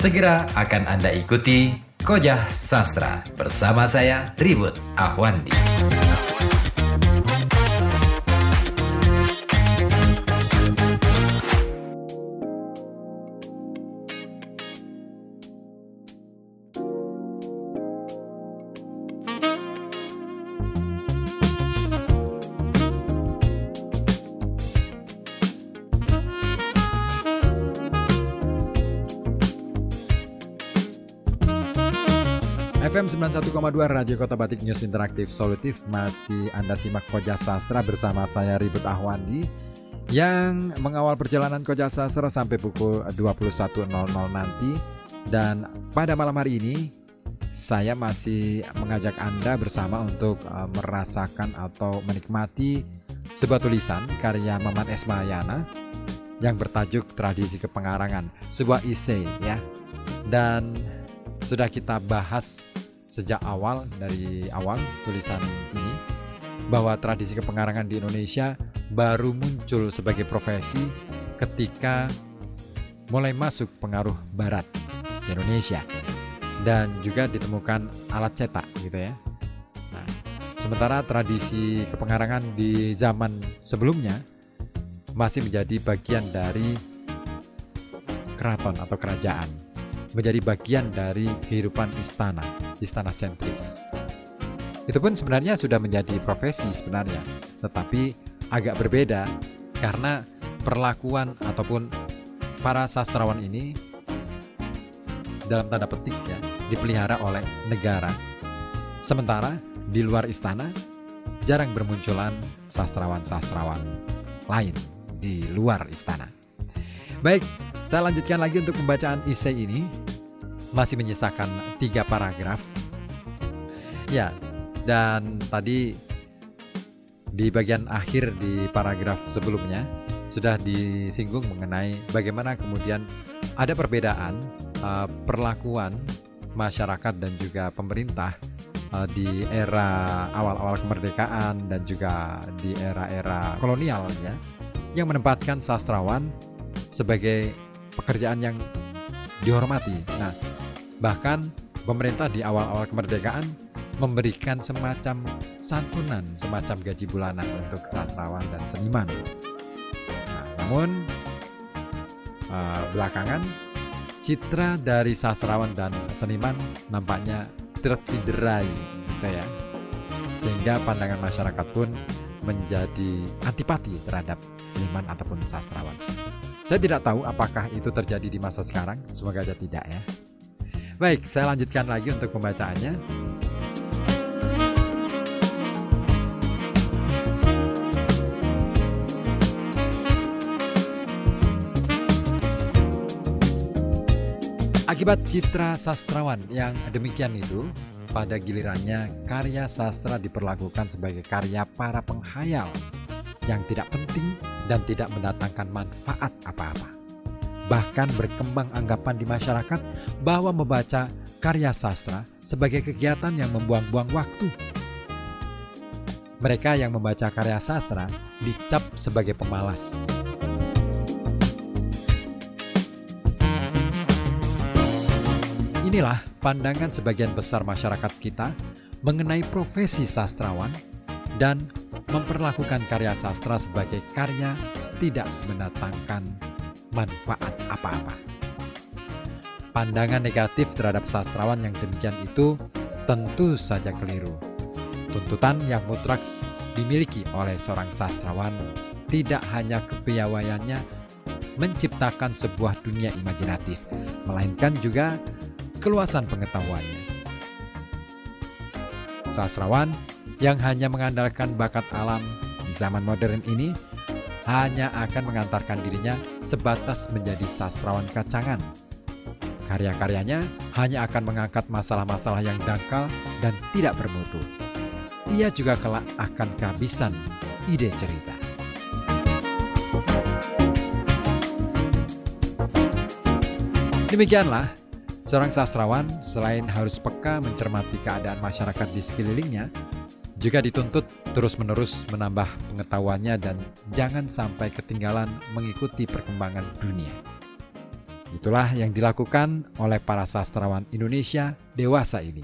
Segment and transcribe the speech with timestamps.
[0.00, 5.52] Segera akan Anda ikuti Kojah Sastra bersama saya Ribut Ahwandi.
[33.00, 38.60] FM 91,2 Radio Kota Batik News Interaktif Solutif masih Anda simak Koja Sastra bersama saya
[38.60, 39.48] Ribut Ahwandi
[40.12, 43.88] yang mengawal perjalanan Koja Sastra sampai pukul 21.00
[44.28, 44.76] nanti
[45.32, 45.64] dan
[45.96, 46.92] pada malam hari ini
[47.48, 52.84] saya masih mengajak Anda bersama untuk uh, merasakan atau menikmati
[53.32, 55.64] sebuah tulisan karya Maman Esmayana
[56.44, 59.56] yang bertajuk Tradisi Kepengarangan, sebuah isei ya.
[60.28, 60.76] Dan
[61.40, 62.68] sudah kita bahas
[63.10, 65.42] sejak awal dari awal tulisan
[65.74, 65.92] ini
[66.70, 68.54] bahwa tradisi kepengarangan di Indonesia
[68.94, 70.78] baru muncul sebagai profesi
[71.34, 72.06] ketika
[73.10, 74.62] mulai masuk pengaruh barat
[75.26, 75.82] di Indonesia
[76.62, 79.12] dan juga ditemukan alat cetak gitu ya.
[79.90, 80.06] Nah,
[80.54, 84.22] sementara tradisi kepengarangan di zaman sebelumnya
[85.18, 86.78] masih menjadi bagian dari
[88.38, 89.69] keraton atau kerajaan
[90.12, 92.42] menjadi bagian dari kehidupan istana,
[92.82, 93.78] istana sentris.
[94.88, 97.22] Itu pun sebenarnya sudah menjadi profesi sebenarnya,
[97.62, 98.14] tetapi
[98.50, 99.30] agak berbeda
[99.78, 100.26] karena
[100.66, 101.86] perlakuan ataupun
[102.60, 103.72] para sastrawan ini
[105.46, 106.38] dalam tanda petik ya
[106.70, 108.10] dipelihara oleh negara.
[109.00, 109.56] Sementara
[109.90, 110.70] di luar istana
[111.48, 112.36] jarang bermunculan
[112.68, 113.80] sastrawan-sastrawan
[114.46, 114.76] lain
[115.18, 116.28] di luar istana.
[117.20, 117.42] Baik,
[117.80, 119.88] saya lanjutkan lagi untuk pembacaan isai ini.
[120.70, 121.50] Masih menyisakan
[121.82, 122.62] tiga paragraf.
[124.06, 124.30] Ya,
[124.86, 125.98] dan tadi
[127.34, 129.82] di bagian akhir di paragraf sebelumnya
[130.30, 133.02] sudah disinggung mengenai bagaimana kemudian
[133.58, 134.38] ada perbedaan
[134.82, 135.98] uh, perlakuan
[136.54, 138.38] masyarakat dan juga pemerintah
[138.94, 144.34] uh, di era awal-awal kemerdekaan dan juga di era-era kolonial ya
[144.94, 146.30] yang menempatkan sastrawan
[146.90, 147.54] sebagai
[148.00, 148.56] pekerjaan yang
[149.44, 149.94] dihormati.
[150.16, 150.32] Nah,
[151.00, 151.48] bahkan
[151.84, 153.44] pemerintah di awal-awal kemerdekaan
[154.00, 155.20] memberikan semacam
[155.60, 159.04] santunan, semacam gaji bulanan untuk sastrawan dan seniman.
[160.08, 161.04] Nah, namun
[162.48, 163.44] uh, belakangan
[164.24, 166.56] citra dari sastrawan dan seniman
[166.88, 167.48] nampaknya
[167.80, 168.68] tercederai,
[169.16, 169.44] gitu ya.
[170.32, 171.92] Sehingga pandangan masyarakat pun
[172.44, 175.96] menjadi antipati terhadap seniman ataupun sastrawan.
[176.64, 180.00] Saya tidak tahu apakah itu terjadi di masa sekarang, semoga aja tidak ya.
[181.00, 182.92] Baik, saya lanjutkan lagi untuk pembacaannya.
[194.90, 197.64] Akibat citra sastrawan yang demikian itu,
[198.10, 202.66] pada gilirannya karya sastra diperlakukan sebagai karya para penghayal
[203.46, 204.34] yang tidak penting
[204.66, 206.90] dan tidak mendatangkan manfaat apa-apa.
[207.70, 209.80] Bahkan berkembang anggapan di masyarakat
[210.26, 211.06] bahwa membaca
[211.38, 214.50] karya sastra sebagai kegiatan yang membuang-buang waktu.
[216.42, 218.10] Mereka yang membaca karya sastra
[218.42, 219.94] dicap sebagai pemalas.
[225.90, 228.54] Inilah pandangan sebagian besar masyarakat kita
[229.02, 230.70] mengenai profesi sastrawan
[231.34, 231.66] dan
[232.14, 234.54] memperlakukan karya sastra sebagai karya
[235.02, 236.22] tidak mendatangkan
[236.94, 238.14] manfaat apa-apa.
[239.74, 242.54] Pandangan negatif terhadap sastrawan yang demikian itu
[243.10, 244.38] tentu saja keliru.
[245.10, 246.22] Tuntutan yang mutlak
[246.78, 248.54] dimiliki oleh seorang sastrawan
[249.10, 250.78] tidak hanya kepiawaiannya
[251.58, 253.90] menciptakan sebuah dunia imajinatif,
[254.30, 255.18] melainkan juga
[255.80, 257.00] keluasan pengetahuannya.
[259.32, 259.96] Sastrawan
[260.38, 262.20] yang hanya mengandalkan bakat alam
[262.68, 263.72] di zaman modern ini
[264.44, 268.60] hanya akan mengantarkan dirinya sebatas menjadi sastrawan kacangan.
[269.64, 270.44] Karya-karyanya
[270.76, 273.06] hanya akan mengangkat masalah-masalah yang dangkal
[273.38, 274.42] dan tidak bermutu.
[275.30, 277.14] Ia juga kelak akan kehabisan
[277.70, 278.34] ide cerita.
[284.10, 284.79] Demikianlah
[285.30, 289.70] Seorang sastrawan selain harus peka mencermati keadaan masyarakat di sekelilingnya,
[290.34, 293.54] juga dituntut terus-menerus menambah pengetahuannya dan
[293.94, 297.14] jangan sampai ketinggalan mengikuti perkembangan dunia.
[298.34, 302.42] Itulah yang dilakukan oleh para sastrawan Indonesia dewasa ini.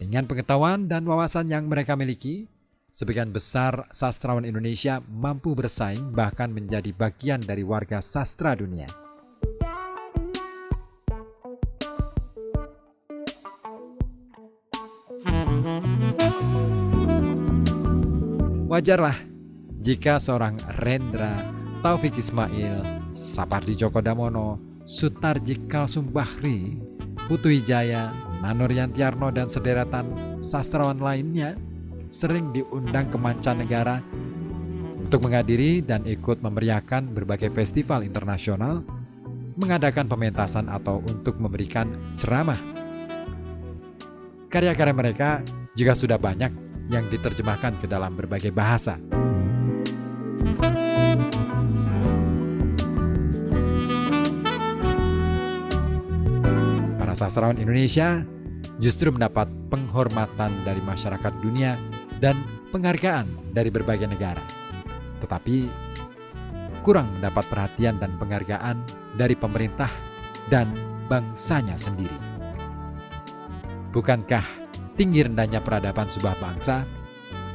[0.00, 2.48] Dengan pengetahuan dan wawasan yang mereka miliki,
[2.88, 8.88] sebagian besar sastrawan Indonesia mampu bersaing bahkan menjadi bagian dari warga sastra dunia.
[18.76, 19.16] Wajarlah
[19.80, 21.48] jika seorang Rendra,
[21.80, 26.76] Taufik Ismail, Sapardi Djoko Damono, Sutarji Kalsum Bahri,
[27.24, 28.12] Putu Wijaya,
[28.44, 31.56] Nanur Yantiarno dan sederetan sastrawan lainnya
[32.12, 34.04] sering diundang ke mancanegara
[35.00, 38.84] untuk menghadiri dan ikut memeriahkan berbagai festival internasional,
[39.56, 41.88] mengadakan pementasan atau untuk memberikan
[42.20, 42.60] ceramah.
[44.52, 45.40] Karya-karya mereka
[45.72, 48.98] juga sudah banyak yang diterjemahkan ke dalam berbagai bahasa.
[56.96, 58.22] Para sastrawan Indonesia
[58.78, 61.80] justru mendapat penghormatan dari masyarakat dunia
[62.22, 62.38] dan
[62.70, 64.42] penghargaan dari berbagai negara.
[65.22, 65.56] Tetapi
[66.84, 68.78] kurang mendapat perhatian dan penghargaan
[69.18, 69.90] dari pemerintah
[70.46, 70.70] dan
[71.10, 72.14] bangsanya sendiri.
[73.90, 74.65] Bukankah
[74.96, 76.88] tinggi rendahnya peradaban sebuah bangsa,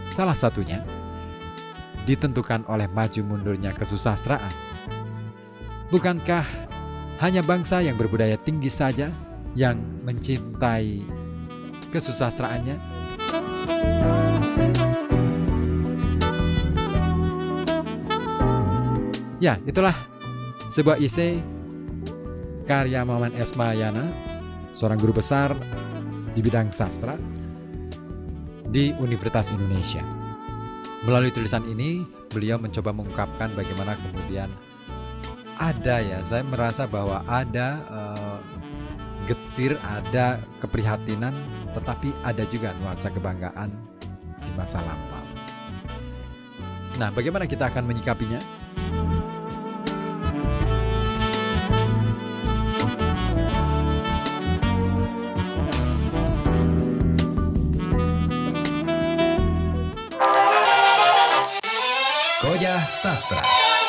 [0.05, 0.85] salah satunya
[2.05, 4.53] ditentukan oleh maju mundurnya kesusastraan.
[5.89, 6.45] Bukankah
[7.19, 9.09] hanya bangsa yang berbudaya tinggi saja
[9.57, 11.03] yang mencintai
[11.89, 12.77] kesusastraannya?
[19.41, 19.97] Ya, itulah
[20.69, 21.41] sebuah isi
[22.69, 24.13] karya Maman Esmayana,
[24.69, 25.57] seorang guru besar
[26.31, 27.17] di bidang sastra
[28.71, 30.01] di Universitas Indonesia.
[31.03, 34.47] Melalui tulisan ini, beliau mencoba mengungkapkan bagaimana kemudian
[35.59, 38.39] ada ya, saya merasa bahwa ada uh,
[39.29, 41.35] getir, ada keprihatinan,
[41.77, 43.69] tetapi ada juga nuansa kebanggaan
[44.41, 45.21] di masa lampau.
[46.97, 48.41] Nah, bagaimana kita akan menyikapinya?
[62.85, 63.80] Sastra.